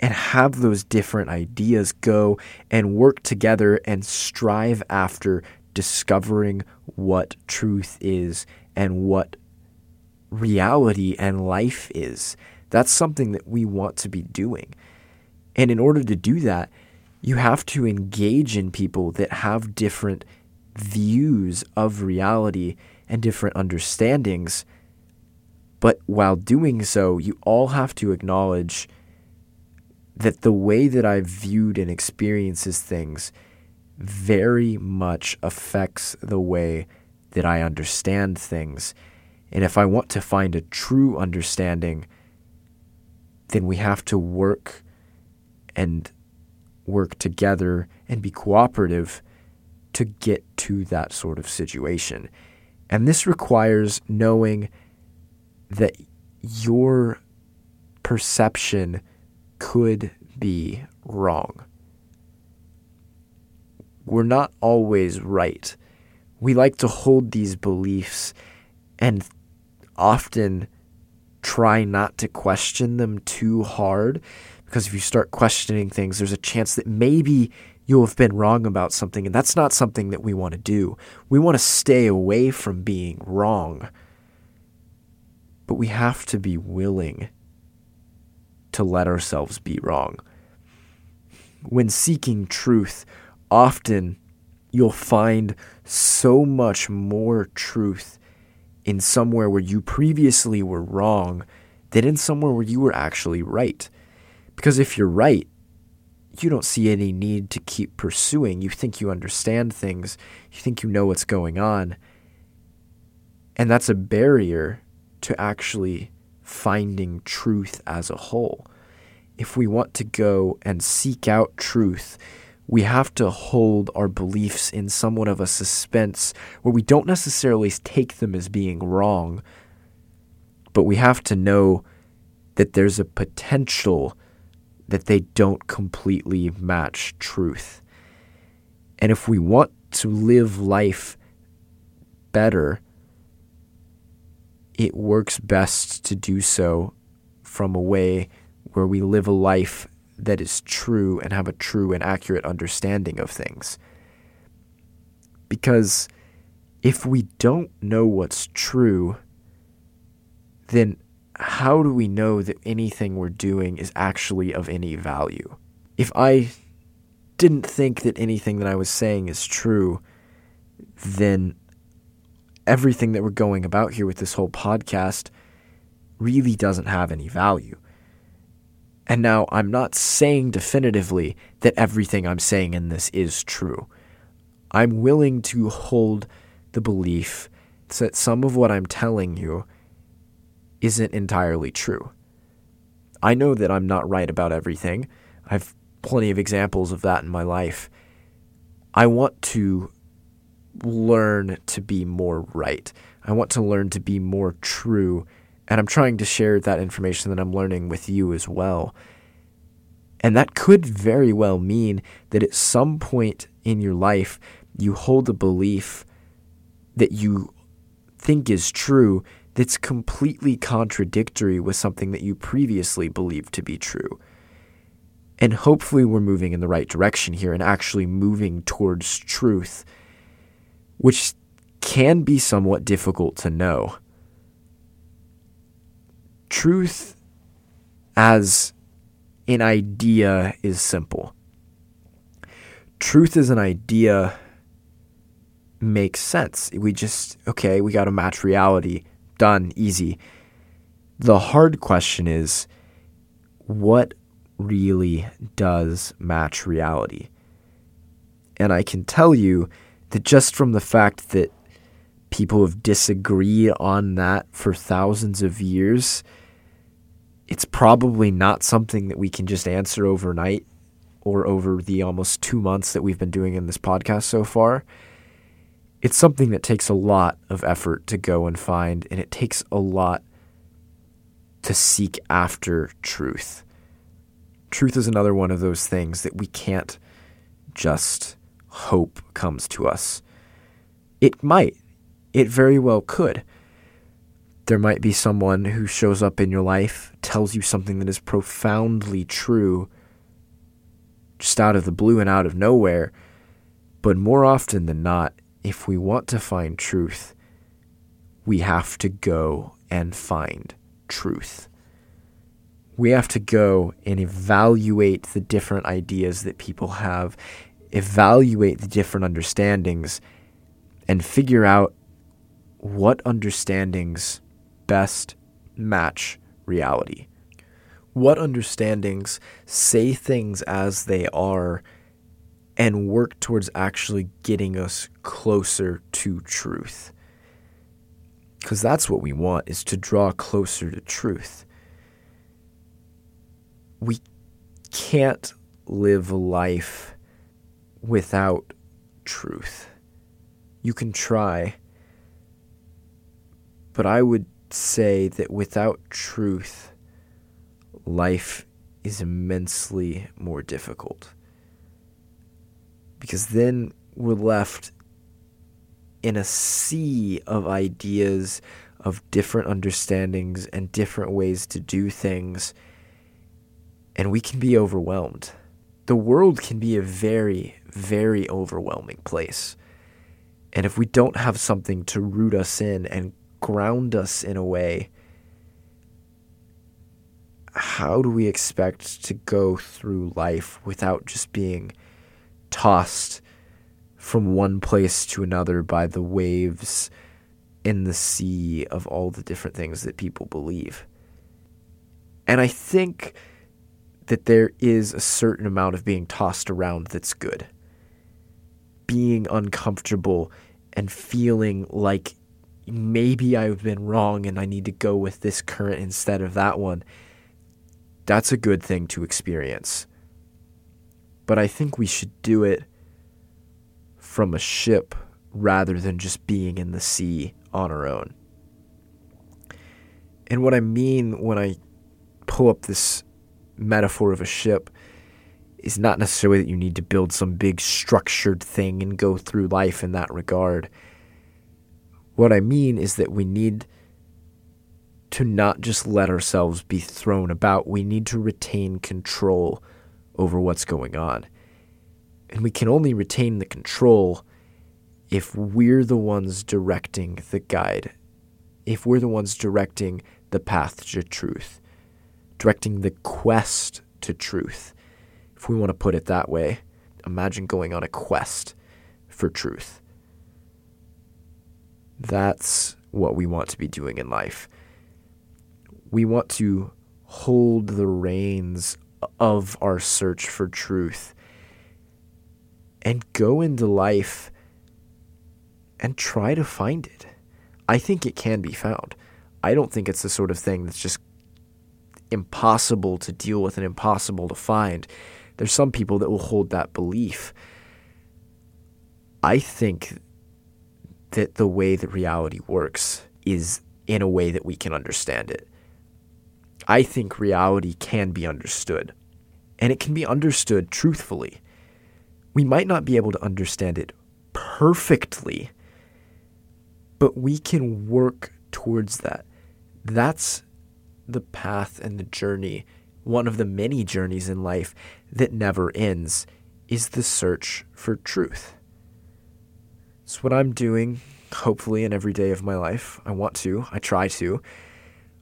and 0.00 0.12
have 0.12 0.60
those 0.60 0.82
different 0.84 1.30
ideas 1.30 1.92
go 1.92 2.38
and 2.70 2.94
work 2.94 3.22
together 3.22 3.80
and 3.84 4.04
strive 4.04 4.82
after 4.90 5.42
discovering 5.74 6.62
what 6.96 7.36
truth 7.46 7.98
is 8.00 8.46
and 8.74 9.02
what 9.02 9.36
reality 10.30 11.16
and 11.18 11.46
life 11.46 11.90
is. 11.94 12.36
That's 12.70 12.90
something 12.90 13.32
that 13.32 13.46
we 13.46 13.64
want 13.64 13.96
to 13.98 14.08
be 14.08 14.22
doing. 14.22 14.74
And 15.56 15.70
in 15.70 15.78
order 15.78 16.02
to 16.02 16.16
do 16.16 16.40
that, 16.40 16.70
you 17.20 17.36
have 17.36 17.66
to 17.66 17.86
engage 17.86 18.56
in 18.56 18.70
people 18.70 19.12
that 19.12 19.32
have 19.32 19.74
different 19.74 20.24
views 20.80 21.64
of 21.76 22.02
reality 22.02 22.76
and 23.08 23.22
different 23.22 23.56
understandings. 23.56 24.64
But 25.80 25.98
while 26.06 26.36
doing 26.36 26.82
so, 26.82 27.18
you 27.18 27.38
all 27.42 27.68
have 27.68 27.94
to 27.96 28.12
acknowledge 28.12 28.88
that 30.16 30.42
the 30.42 30.52
way 30.52 30.88
that 30.88 31.06
I've 31.06 31.26
viewed 31.26 31.78
and 31.78 31.90
experiences 31.90 32.80
things 32.80 33.32
very 33.96 34.76
much 34.76 35.38
affects 35.42 36.16
the 36.22 36.40
way 36.40 36.86
that 37.30 37.44
I 37.44 37.62
understand 37.62 38.38
things. 38.38 38.94
And 39.52 39.64
if 39.64 39.78
I 39.78 39.84
want 39.84 40.08
to 40.10 40.20
find 40.20 40.54
a 40.54 40.60
true 40.60 41.16
understanding, 41.16 42.06
then 43.48 43.66
we 43.66 43.76
have 43.76 44.04
to 44.06 44.18
work 44.18 44.82
and 45.74 46.10
work 46.86 47.18
together 47.18 47.88
and 48.08 48.22
be 48.22 48.30
cooperative 48.30 49.22
to 49.94 50.04
get 50.04 50.44
to 50.58 50.84
that 50.86 51.12
sort 51.12 51.38
of 51.38 51.48
situation. 51.48 52.28
And 52.88 53.06
this 53.06 53.26
requires 53.26 54.00
knowing 54.08 54.68
that 55.70 55.96
your 56.40 57.18
perception 58.02 59.00
could 59.58 60.10
be 60.38 60.82
wrong. 61.04 61.64
we're 64.06 64.22
not 64.24 64.52
always 64.60 65.20
right. 65.20 65.76
We 66.40 66.54
like 66.54 66.76
to 66.78 66.88
hold 66.88 67.30
these 67.30 67.54
beliefs 67.56 68.34
and 68.98 69.26
often 69.96 70.66
try 71.42 71.84
not 71.84 72.18
to 72.18 72.28
question 72.28 72.96
them 72.96 73.20
too 73.20 73.62
hard 73.62 74.20
because 74.64 74.86
if 74.86 74.94
you 74.94 75.00
start 75.00 75.30
questioning 75.30 75.90
things, 75.90 76.18
there's 76.18 76.32
a 76.32 76.36
chance 76.36 76.74
that 76.74 76.86
maybe 76.86 77.50
you'll 77.86 78.06
have 78.06 78.16
been 78.16 78.34
wrong 78.34 78.66
about 78.66 78.92
something, 78.92 79.26
and 79.26 79.34
that's 79.34 79.56
not 79.56 79.72
something 79.72 80.10
that 80.10 80.22
we 80.22 80.34
want 80.34 80.52
to 80.52 80.58
do. 80.58 80.96
We 81.28 81.38
want 81.38 81.54
to 81.54 81.58
stay 81.58 82.06
away 82.06 82.50
from 82.50 82.82
being 82.82 83.20
wrong. 83.24 83.88
But 85.66 85.74
we 85.74 85.88
have 85.88 86.26
to 86.26 86.38
be 86.38 86.56
willing 86.56 87.28
to 88.72 88.84
let 88.84 89.06
ourselves 89.06 89.58
be 89.58 89.78
wrong. 89.82 90.16
When 91.68 91.88
seeking 91.88 92.46
truth, 92.46 93.04
often 93.50 94.16
you'll 94.70 94.92
find 94.92 95.54
so 95.84 96.44
much 96.44 96.88
more 96.88 97.46
truth 97.54 98.18
in 98.84 99.00
somewhere 99.00 99.50
where 99.50 99.60
you 99.60 99.80
previously 99.80 100.62
were 100.62 100.82
wrong 100.82 101.44
than 101.90 102.06
in 102.06 102.16
somewhere 102.16 102.52
where 102.52 102.62
you 102.62 102.80
were 102.80 102.94
actually 102.94 103.42
right. 103.42 103.88
Because 104.56 104.78
if 104.78 104.96
you're 104.96 105.08
right, 105.08 105.46
you 106.42 106.50
don't 106.50 106.64
see 106.64 106.90
any 106.90 107.12
need 107.12 107.50
to 107.50 107.60
keep 107.60 107.96
pursuing. 107.96 108.62
You 108.62 108.70
think 108.70 109.00
you 109.00 109.10
understand 109.10 109.74
things, 109.74 110.18
you 110.50 110.60
think 110.60 110.82
you 110.82 110.88
know 110.88 111.06
what's 111.06 111.24
going 111.24 111.58
on. 111.58 111.96
And 113.56 113.70
that's 113.70 113.88
a 113.88 113.94
barrier 113.94 114.82
to 115.22 115.38
actually 115.40 116.10
finding 116.42 117.20
truth 117.24 117.80
as 117.86 118.10
a 118.10 118.16
whole. 118.16 118.66
If 119.38 119.56
we 119.56 119.66
want 119.66 119.94
to 119.94 120.04
go 120.04 120.58
and 120.62 120.82
seek 120.82 121.28
out 121.28 121.56
truth, 121.56 122.18
we 122.66 122.82
have 122.82 123.12
to 123.14 123.30
hold 123.30 123.90
our 123.94 124.08
beliefs 124.08 124.70
in 124.70 124.88
somewhat 124.88 125.28
of 125.28 125.40
a 125.40 125.46
suspense 125.46 126.32
where 126.62 126.72
we 126.72 126.82
don't 126.82 127.06
necessarily 127.06 127.70
take 127.70 128.18
them 128.18 128.34
as 128.34 128.48
being 128.48 128.78
wrong, 128.78 129.42
but 130.72 130.84
we 130.84 130.96
have 130.96 131.22
to 131.24 131.36
know 131.36 131.82
that 132.54 132.74
there's 132.74 133.00
a 133.00 133.04
potential 133.04 134.16
that 134.90 135.06
they 135.06 135.20
don't 135.20 135.66
completely 135.68 136.50
match 136.58 137.16
truth. 137.18 137.80
And 138.98 139.10
if 139.10 139.28
we 139.28 139.38
want 139.38 139.70
to 139.92 140.08
live 140.10 140.58
life 140.58 141.16
better, 142.32 142.80
it 144.74 144.94
works 144.94 145.38
best 145.38 146.04
to 146.06 146.16
do 146.16 146.40
so 146.40 146.92
from 147.42 147.74
a 147.74 147.80
way 147.80 148.28
where 148.72 148.86
we 148.86 149.00
live 149.00 149.26
a 149.26 149.32
life 149.32 149.86
that 150.18 150.40
is 150.40 150.60
true 150.62 151.20
and 151.20 151.32
have 151.32 151.48
a 151.48 151.52
true 151.52 151.92
and 151.92 152.02
accurate 152.02 152.44
understanding 152.44 153.18
of 153.20 153.30
things. 153.30 153.78
Because 155.48 156.08
if 156.82 157.06
we 157.06 157.22
don't 157.38 157.70
know 157.80 158.06
what's 158.06 158.48
true, 158.52 159.16
then 160.68 160.96
how 161.40 161.82
do 161.82 161.92
we 161.92 162.06
know 162.06 162.42
that 162.42 162.58
anything 162.64 163.16
we're 163.16 163.30
doing 163.30 163.78
is 163.78 163.92
actually 163.96 164.52
of 164.52 164.68
any 164.68 164.94
value? 164.96 165.56
If 165.96 166.12
I 166.14 166.50
didn't 167.38 167.66
think 167.66 168.02
that 168.02 168.18
anything 168.18 168.58
that 168.58 168.68
I 168.68 168.74
was 168.74 168.90
saying 168.90 169.28
is 169.28 169.46
true, 169.46 170.02
then 171.04 171.54
everything 172.66 173.12
that 173.12 173.22
we're 173.22 173.30
going 173.30 173.64
about 173.64 173.94
here 173.94 174.06
with 174.06 174.18
this 174.18 174.34
whole 174.34 174.50
podcast 174.50 175.30
really 176.18 176.54
doesn't 176.54 176.86
have 176.86 177.10
any 177.10 177.28
value. 177.28 177.76
And 179.06 179.22
now 179.22 179.46
I'm 179.50 179.70
not 179.70 179.94
saying 179.94 180.52
definitively 180.52 181.36
that 181.60 181.74
everything 181.76 182.26
I'm 182.26 182.38
saying 182.38 182.74
in 182.74 182.90
this 182.90 183.08
is 183.08 183.42
true. 183.42 183.88
I'm 184.72 185.00
willing 185.00 185.42
to 185.42 185.68
hold 185.68 186.26
the 186.72 186.80
belief 186.80 187.48
that 187.98 188.14
some 188.14 188.44
of 188.44 188.54
what 188.54 188.70
I'm 188.70 188.86
telling 188.86 189.36
you 189.36 189.64
isn't 190.80 191.12
entirely 191.12 191.70
true. 191.70 192.10
I 193.22 193.34
know 193.34 193.54
that 193.54 193.70
I'm 193.70 193.86
not 193.86 194.08
right 194.08 194.30
about 194.30 194.52
everything. 194.52 195.08
I've 195.46 195.74
plenty 196.02 196.30
of 196.30 196.38
examples 196.38 196.92
of 196.92 197.02
that 197.02 197.22
in 197.22 197.28
my 197.28 197.42
life. 197.42 197.90
I 198.94 199.06
want 199.06 199.40
to 199.42 199.90
learn 200.82 201.58
to 201.66 201.80
be 201.80 202.04
more 202.04 202.46
right. 202.54 202.92
I 203.24 203.32
want 203.32 203.50
to 203.52 203.62
learn 203.62 203.90
to 203.90 204.00
be 204.00 204.18
more 204.18 204.56
true. 204.60 205.26
And 205.68 205.78
I'm 205.78 205.86
trying 205.86 206.16
to 206.18 206.24
share 206.24 206.58
that 206.60 206.80
information 206.80 207.30
that 207.30 207.40
I'm 207.40 207.52
learning 207.52 207.88
with 207.88 208.08
you 208.08 208.32
as 208.32 208.48
well. 208.48 208.94
And 210.20 210.36
that 210.36 210.54
could 210.54 210.84
very 210.84 211.32
well 211.32 211.58
mean 211.58 212.02
that 212.30 212.42
at 212.42 212.54
some 212.54 212.98
point 212.98 213.48
in 213.64 213.80
your 213.80 213.94
life, 213.94 214.40
you 214.76 214.94
hold 214.94 215.28
a 215.28 215.34
belief 215.34 216.04
that 216.96 217.12
you 217.12 217.52
think 218.18 218.50
is 218.50 218.70
true 218.70 219.22
that's 219.54 219.76
completely 219.76 220.56
contradictory 220.56 221.60
with 221.60 221.76
something 221.76 222.12
that 222.12 222.22
you 222.22 222.34
previously 222.34 223.08
believed 223.08 223.52
to 223.54 223.62
be 223.62 223.78
true. 223.78 224.20
And 225.38 225.54
hopefully, 225.54 226.04
we're 226.04 226.20
moving 226.20 226.52
in 226.52 226.60
the 226.60 226.68
right 226.68 226.88
direction 226.88 227.34
here 227.34 227.52
and 227.52 227.62
actually 227.62 228.06
moving 228.06 228.62
towards 228.62 229.18
truth, 229.18 229.84
which 230.98 231.32
can 231.80 232.22
be 232.22 232.38
somewhat 232.38 232.84
difficult 232.84 233.36
to 233.36 233.50
know. 233.50 233.96
Truth 236.50 237.16
as 238.16 238.74
an 239.48 239.62
idea 239.62 240.54
is 240.62 240.80
simple. 240.80 241.34
Truth 242.98 243.36
as 243.38 243.48
an 243.48 243.58
idea 243.58 244.38
makes 245.80 246.20
sense. 246.20 246.70
We 246.74 246.92
just, 246.92 247.38
okay, 247.48 247.80
we 247.80 247.92
got 247.92 248.04
to 248.04 248.10
match 248.10 248.44
reality 248.44 249.04
done, 249.40 249.72
easy. 249.74 250.18
The 251.18 251.38
hard 251.38 251.80
question 251.80 252.28
is 252.28 252.68
what 253.60 254.12
really 254.58 255.26
does 255.56 256.12
match 256.18 256.66
reality? 256.66 257.30
And 258.58 258.70
I 258.70 258.82
can 258.82 259.04
tell 259.04 259.34
you 259.34 259.70
that 260.10 260.24
just 260.24 260.54
from 260.54 260.72
the 260.72 260.80
fact 260.80 261.30
that 261.30 261.50
people 262.28 262.60
have 262.66 262.82
disagreed 262.82 263.72
on 263.80 264.16
that 264.16 264.46
for 264.52 264.74
thousands 264.74 265.40
of 265.42 265.58
years, 265.58 266.22
it's 267.48 267.64
probably 267.64 268.30
not 268.30 268.62
something 268.62 269.08
that 269.08 269.18
we 269.18 269.30
can 269.30 269.46
just 269.46 269.66
answer 269.66 270.04
overnight 270.04 270.66
or 271.22 271.46
over 271.46 271.80
the 271.80 272.02
almost 272.02 272.42
two 272.42 272.60
months 272.60 272.92
that 272.92 273.02
we've 273.02 273.18
been 273.18 273.30
doing 273.30 273.54
in 273.54 273.66
this 273.66 273.78
podcast 273.78 274.24
so 274.24 274.44
far 274.44 274.84
it's 276.02 276.16
something 276.16 276.50
that 276.50 276.62
takes 276.62 276.88
a 276.88 276.94
lot 276.94 277.38
of 277.48 277.62
effort 277.64 278.06
to 278.06 278.16
go 278.16 278.46
and 278.46 278.58
find, 278.58 279.06
and 279.10 279.20
it 279.20 279.30
takes 279.30 279.62
a 279.70 279.78
lot 279.78 280.22
to 281.62 281.74
seek 281.74 282.18
after 282.30 282.90
truth. 283.02 283.64
Truth 284.70 284.96
is 284.96 285.06
another 285.06 285.34
one 285.34 285.50
of 285.50 285.60
those 285.60 285.86
things 285.86 286.22
that 286.22 286.36
we 286.36 286.46
can't 286.46 286.98
just 287.74 288.36
hope 288.68 289.20
comes 289.34 289.68
to 289.68 289.86
us. 289.86 290.22
It 291.20 291.42
might, 291.42 291.76
it 292.32 292.48
very 292.48 292.78
well 292.78 293.02
could. 293.02 293.42
There 294.66 294.78
might 294.78 295.00
be 295.00 295.12
someone 295.12 295.66
who 295.66 295.86
shows 295.86 296.22
up 296.22 296.40
in 296.40 296.50
your 296.50 296.62
life, 296.62 297.12
tells 297.20 297.54
you 297.54 297.60
something 297.60 297.98
that 297.98 298.08
is 298.08 298.20
profoundly 298.20 299.24
true, 299.24 299.88
just 301.38 301.60
out 301.60 301.76
of 301.76 301.84
the 301.84 301.92
blue 301.92 302.20
and 302.20 302.30
out 302.30 302.46
of 302.46 302.54
nowhere. 302.54 303.12
But 304.00 304.16
more 304.16 304.44
often 304.44 304.86
than 304.86 305.02
not, 305.02 305.34
if 305.62 305.86
we 305.86 305.98
want 305.98 306.26
to 306.28 306.38
find 306.38 306.78
truth, 306.78 307.34
we 308.46 308.58
have 308.60 308.96
to 308.98 309.08
go 309.08 309.74
and 309.90 310.14
find 310.14 310.74
truth. 311.08 311.68
We 312.96 313.10
have 313.10 313.28
to 313.28 313.38
go 313.38 313.94
and 314.04 314.20
evaluate 314.20 315.24
the 315.24 315.40
different 315.40 315.86
ideas 315.86 316.42
that 316.44 316.58
people 316.58 316.88
have, 316.88 317.36
evaluate 317.92 318.80
the 318.80 318.88
different 318.88 319.24
understandings, 319.24 320.20
and 321.08 321.24
figure 321.24 321.64
out 321.64 321.94
what 322.78 323.20
understandings 323.24 324.40
best 324.86 325.34
match 325.76 326.38
reality. 326.66 327.26
What 328.12 328.38
understandings 328.38 329.38
say 329.66 330.14
things 330.14 330.62
as 330.62 331.04
they 331.04 331.26
are 331.28 331.82
and 332.80 333.06
work 333.06 333.38
towards 333.40 333.68
actually 333.74 334.30
getting 334.42 334.74
us 334.74 335.10
closer 335.22 336.00
to 336.12 336.40
truth. 336.40 337.12
Because 338.58 338.80
that's 338.80 339.10
what 339.10 339.20
we 339.20 339.34
want, 339.34 339.68
is 339.68 339.84
to 339.84 339.98
draw 339.98 340.32
closer 340.32 340.90
to 340.90 341.00
truth. 341.02 341.66
We 344.00 344.20
can't 344.90 345.52
live 345.88 346.30
life 346.30 347.14
without 348.00 348.72
truth. 349.26 349.86
You 350.80 350.94
can 350.94 351.12
try, 351.12 351.74
but 353.92 354.06
I 354.06 354.22
would 354.22 354.46
say 354.70 355.28
that 355.28 355.50
without 355.50 356.00
truth, 356.08 356.92
life 358.06 358.64
is 359.04 359.20
immensely 359.20 360.30
more 360.38 360.62
difficult 360.62 361.34
because 363.20 363.48
then 363.48 363.92
we're 364.16 364.34
left 364.34 364.90
in 366.22 366.36
a 366.36 366.44
sea 366.44 367.40
of 367.46 367.68
ideas, 367.68 368.60
of 368.98 369.22
different 369.30 369.68
understandings, 369.68 370.66
and 370.66 370.90
different 370.90 371.32
ways 371.32 371.66
to 371.68 371.80
do 371.80 372.10
things. 372.10 372.74
And 374.16 374.30
we 374.30 374.40
can 374.40 374.58
be 374.58 374.76
overwhelmed. 374.76 375.52
The 376.06 376.16
world 376.16 376.60
can 376.60 376.78
be 376.78 376.96
a 376.96 377.02
very, 377.02 377.76
very 377.86 378.48
overwhelming 378.50 379.20
place. 379.24 379.76
And 380.72 380.84
if 380.84 380.98
we 380.98 381.06
don't 381.06 381.36
have 381.36 381.58
something 381.58 382.04
to 382.06 382.20
root 382.20 382.54
us 382.54 382.80
in 382.80 383.06
and 383.06 383.32
ground 383.60 384.14
us 384.14 384.42
in 384.42 384.56
a 384.56 384.64
way, 384.64 385.10
how 387.72 388.20
do 388.22 388.30
we 388.30 388.46
expect 388.46 389.24
to 389.24 389.34
go 389.34 389.76
through 389.76 390.32
life 390.34 390.80
without 390.84 391.26
just 391.26 391.52
being 391.52 391.92
tossed 392.70 393.40
from 394.16 394.54
one 394.54 394.80
place 394.80 395.26
to 395.26 395.42
another 395.42 395.82
by 395.82 396.06
the 396.06 396.22
waves 396.22 397.10
in 397.84 398.04
the 398.04 398.14
sea 398.14 398.86
of 398.90 399.06
all 399.06 399.30
the 399.30 399.42
different 399.42 399.76
things 399.76 400.02
that 400.02 400.16
people 400.16 400.46
believe? 400.46 401.06
And 402.46 402.60
I 402.60 402.66
think 402.66 403.34
that 404.26 404.46
there 404.46 404.70
is 404.78 405.12
a 405.12 405.20
certain 405.20 405.66
amount 405.66 405.94
of 405.94 406.04
being 406.04 406.26
tossed 406.26 406.70
around 406.70 407.08
that's 407.08 407.34
good. 407.34 407.66
Being 409.06 409.46
uncomfortable 409.50 410.52
and 410.92 411.10
feeling 411.10 411.86
like 411.90 412.34
maybe 412.86 413.56
I've 413.56 413.82
been 413.82 414.04
wrong 414.04 414.46
and 414.46 414.58
I 414.58 414.66
need 414.66 414.84
to 414.84 414.92
go 414.92 415.16
with 415.16 415.40
this 415.40 415.62
current 415.62 416.00
instead 416.00 416.42
of 416.42 416.54
that 416.54 416.78
one 416.78 417.04
that's 418.30 418.52
a 418.52 418.56
good 418.56 418.80
thing 418.80 419.08
to 419.08 419.24
experience. 419.24 420.06
But 421.50 421.58
I 421.58 421.66
think 421.66 421.98
we 421.98 422.06
should 422.06 422.30
do 422.42 422.62
it 422.62 422.84
from 424.18 424.54
a 424.54 424.58
ship 424.60 425.16
rather 425.52 425.98
than 425.98 426.16
just 426.16 426.46
being 426.46 426.78
in 426.78 426.92
the 426.92 427.00
sea 427.00 427.54
on 427.72 427.90
our 427.90 428.06
own. 428.06 428.34
And 430.46 430.62
what 430.62 430.74
I 430.74 430.78
mean 430.78 431.42
when 431.42 431.58
I 431.58 431.74
pull 432.46 432.68
up 432.68 432.82
this 432.82 433.24
metaphor 433.76 434.30
of 434.30 434.40
a 434.40 434.44
ship 434.44 434.90
is 435.78 435.98
not 435.98 436.20
necessarily 436.20 436.62
that 436.62 436.68
you 436.68 436.76
need 436.76 436.94
to 436.94 437.02
build 437.02 437.32
some 437.32 437.54
big 437.54 437.80
structured 437.80 438.62
thing 438.62 439.02
and 439.02 439.18
go 439.18 439.36
through 439.36 439.66
life 439.66 440.04
in 440.04 440.12
that 440.12 440.32
regard. 440.32 440.88
What 442.36 442.52
I 442.52 442.60
mean 442.60 442.96
is 442.96 443.16
that 443.16 443.32
we 443.32 443.44
need 443.44 443.86
to 445.30 445.42
not 445.42 445.80
just 445.80 446.06
let 446.06 446.30
ourselves 446.30 446.84
be 446.84 447.00
thrown 447.00 447.50
about. 447.50 447.88
We 447.88 448.04
need 448.04 448.24
to 448.26 448.38
retain 448.38 449.00
control 449.00 449.82
over 450.40 450.60
what's 450.60 450.84
going 450.84 451.16
on. 451.16 451.46
And 452.48 452.62
we 452.62 452.70
can 452.70 452.88
only 452.88 453.14
retain 453.14 453.58
the 453.58 453.66
control 453.66 454.44
if 455.28 455.54
we're 455.54 456.04
the 456.04 456.16
ones 456.16 456.64
directing 456.64 457.38
the 457.50 457.60
guide, 457.60 458.12
if 458.86 459.06
we're 459.06 459.20
the 459.20 459.28
ones 459.28 459.54
directing 459.54 460.22
the 460.50 460.58
path 460.58 461.04
to 461.12 461.22
truth, 461.22 461.80
directing 462.58 463.02
the 463.02 463.12
quest 463.12 464.02
to 464.22 464.34
truth, 464.34 464.94
if 465.56 465.68
we 465.68 465.76
want 465.76 465.90
to 465.90 465.94
put 465.94 466.14
it 466.14 466.26
that 466.26 466.48
way. 466.48 466.80
Imagine 467.26 467.66
going 467.66 467.92
on 467.92 468.02
a 468.02 468.08
quest 468.08 468.74
for 469.28 469.50
truth. 469.50 470.00
That's 472.18 472.96
what 473.10 473.36
we 473.36 473.46
want 473.46 473.68
to 473.68 473.78
be 473.78 473.86
doing 473.86 474.18
in 474.18 474.30
life 474.30 474.68
we 476.10 476.24
want 476.24 476.48
to 476.48 476.92
hold 477.24 477.88
the 477.88 478.06
reins 478.06 478.98
of 479.38 479.76
our 479.80 479.98
search 479.98 480.48
for 480.48 480.68
truth 480.68 481.34
and 483.02 483.30
go 483.32 483.60
into 483.60 483.86
life 483.86 484.50
and 485.98 486.16
try 486.16 486.54
to 486.54 486.64
find 486.64 487.06
it. 487.06 487.26
I 487.88 487.98
think 487.98 488.24
it 488.24 488.36
can 488.36 488.60
be 488.60 488.72
found. 488.72 489.14
I 489.62 489.74
don't 489.74 489.92
think 489.92 490.08
it's 490.08 490.22
the 490.22 490.28
sort 490.28 490.50
of 490.50 490.58
thing 490.58 490.84
that's 490.84 491.00
just 491.00 491.18
impossible 492.30 493.18
to 493.18 493.32
deal 493.32 493.62
with 493.62 493.76
and 493.76 493.84
impossible 493.84 494.48
to 494.48 494.54
find. 494.54 495.06
There's 495.56 495.72
some 495.72 495.92
people 495.92 496.18
that 496.20 496.30
will 496.30 496.38
hold 496.38 496.70
that 496.70 496.92
belief. 496.92 497.52
I 499.42 499.58
think 499.58 500.18
that 501.32 501.56
the 501.56 501.66
way 501.66 501.96
that 501.96 502.12
reality 502.12 502.60
works 502.66 503.22
is 503.44 503.80
in 504.06 504.22
a 504.22 504.28
way 504.28 504.50
that 504.50 504.64
we 504.64 504.76
can 504.76 504.92
understand 504.92 505.50
it. 505.50 505.68
I 506.88 507.02
think 507.02 507.38
reality 507.38 507.94
can 507.94 508.30
be 508.30 508.46
understood. 508.46 509.12
And 509.78 509.92
it 509.92 510.00
can 510.00 510.14
be 510.14 510.26
understood 510.26 510.90
truthfully. 510.90 511.60
We 512.52 512.64
might 512.64 512.86
not 512.86 513.04
be 513.04 513.16
able 513.16 513.32
to 513.32 513.42
understand 513.42 513.98
it 513.98 514.12
perfectly, 514.52 515.70
but 517.18 517.36
we 517.36 517.58
can 517.58 518.08
work 518.08 518.52
towards 518.72 519.18
that. 519.18 519.44
That's 520.04 520.62
the 521.28 521.40
path 521.40 522.00
and 522.00 522.18
the 522.18 522.24
journey, 522.24 522.84
one 523.24 523.46
of 523.46 523.56
the 523.56 523.64
many 523.64 524.04
journeys 524.04 524.48
in 524.48 524.62
life 524.62 524.94
that 525.32 525.52
never 525.52 525.92
ends, 525.94 526.46
is 526.88 527.10
the 527.10 527.22
search 527.22 527.84
for 527.92 528.16
truth. 528.16 528.74
It's 530.24 530.42
what 530.42 530.52
I'm 530.52 530.72
doing, 530.72 531.20
hopefully, 531.52 532.04
in 532.04 532.12
every 532.12 532.32
day 532.32 532.50
of 532.50 532.62
my 532.62 532.76
life. 532.76 533.20
I 533.24 533.32
want 533.32 533.54
to, 533.56 533.86
I 533.92 533.98
try 533.98 534.28
to. 534.28 534.60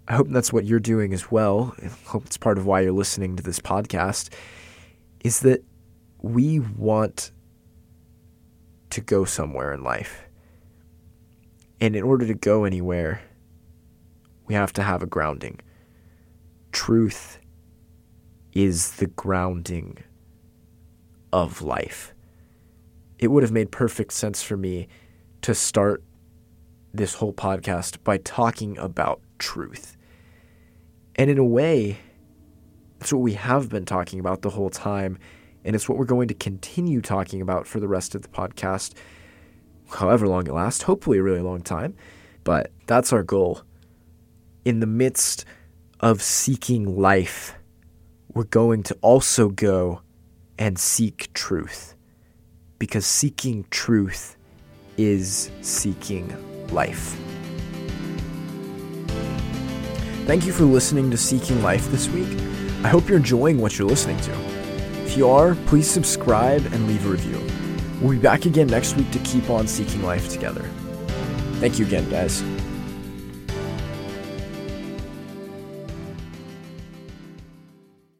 I 0.08 0.14
hope 0.14 0.28
that's 0.30 0.52
what 0.52 0.64
you're 0.64 0.80
doing 0.80 1.12
as 1.12 1.30
well. 1.30 1.74
I 1.82 1.90
hope 2.06 2.24
it's 2.24 2.38
part 2.38 2.56
of 2.56 2.66
why 2.66 2.80
you're 2.80 2.92
listening 2.92 3.36
to 3.36 3.42
this 3.42 3.60
podcast. 3.60 4.32
Is 5.22 5.40
that 5.40 5.62
we 6.22 6.60
want 6.60 7.30
to 8.90 9.00
go 9.00 9.24
somewhere 9.24 9.72
in 9.72 9.84
life. 9.84 10.24
And 11.80 11.94
in 11.94 12.02
order 12.02 12.26
to 12.26 12.34
go 12.34 12.64
anywhere, 12.64 13.20
we 14.46 14.54
have 14.54 14.72
to 14.74 14.82
have 14.82 15.02
a 15.02 15.06
grounding. 15.06 15.60
Truth 16.72 17.38
is 18.52 18.92
the 18.92 19.06
grounding 19.08 19.98
of 21.32 21.60
life. 21.60 22.14
It 23.18 23.28
would 23.28 23.42
have 23.42 23.52
made 23.52 23.70
perfect 23.70 24.12
sense 24.12 24.42
for 24.42 24.56
me 24.56 24.88
to 25.42 25.54
start 25.54 26.02
this 26.94 27.14
whole 27.14 27.34
podcast 27.34 28.02
by 28.02 28.16
talking 28.16 28.78
about 28.78 29.20
truth. 29.38 29.97
And 31.18 31.28
in 31.28 31.36
a 31.36 31.44
way, 31.44 31.98
that's 32.98 33.12
what 33.12 33.22
we 33.22 33.34
have 33.34 33.68
been 33.68 33.84
talking 33.84 34.20
about 34.20 34.42
the 34.42 34.50
whole 34.50 34.70
time. 34.70 35.18
And 35.64 35.74
it's 35.74 35.88
what 35.88 35.98
we're 35.98 36.04
going 36.04 36.28
to 36.28 36.34
continue 36.34 37.02
talking 37.02 37.42
about 37.42 37.66
for 37.66 37.80
the 37.80 37.88
rest 37.88 38.14
of 38.14 38.22
the 38.22 38.28
podcast, 38.28 38.94
however 39.90 40.28
long 40.28 40.46
it 40.46 40.52
lasts, 40.52 40.82
hopefully 40.82 41.18
a 41.18 41.22
really 41.22 41.40
long 41.40 41.60
time. 41.60 41.94
But 42.44 42.70
that's 42.86 43.12
our 43.12 43.24
goal. 43.24 43.62
In 44.64 44.80
the 44.80 44.86
midst 44.86 45.44
of 46.00 46.22
seeking 46.22 46.98
life, 46.98 47.54
we're 48.32 48.44
going 48.44 48.84
to 48.84 48.96
also 49.02 49.48
go 49.48 50.02
and 50.58 50.78
seek 50.78 51.32
truth. 51.34 51.94
Because 52.78 53.04
seeking 53.04 53.66
truth 53.70 54.36
is 54.96 55.50
seeking 55.62 56.32
life. 56.68 57.18
Thank 60.28 60.44
you 60.44 60.52
for 60.52 60.64
listening 60.64 61.10
to 61.10 61.16
Seeking 61.16 61.62
Life 61.62 61.90
this 61.90 62.06
week. 62.10 62.28
I 62.84 62.88
hope 62.88 63.08
you're 63.08 63.16
enjoying 63.16 63.56
what 63.56 63.78
you're 63.78 63.88
listening 63.88 64.20
to. 64.20 64.32
If 65.06 65.16
you 65.16 65.26
are, 65.26 65.54
please 65.64 65.90
subscribe 65.90 66.66
and 66.66 66.86
leave 66.86 67.06
a 67.06 67.08
review. 67.08 67.40
We'll 68.02 68.12
be 68.12 68.18
back 68.18 68.44
again 68.44 68.66
next 68.66 68.94
week 68.98 69.10
to 69.12 69.18
keep 69.20 69.48
on 69.48 69.66
seeking 69.66 70.02
life 70.02 70.28
together. 70.28 70.68
Thank 71.60 71.78
you 71.78 71.86
again, 71.86 72.10
guys. 72.10 72.42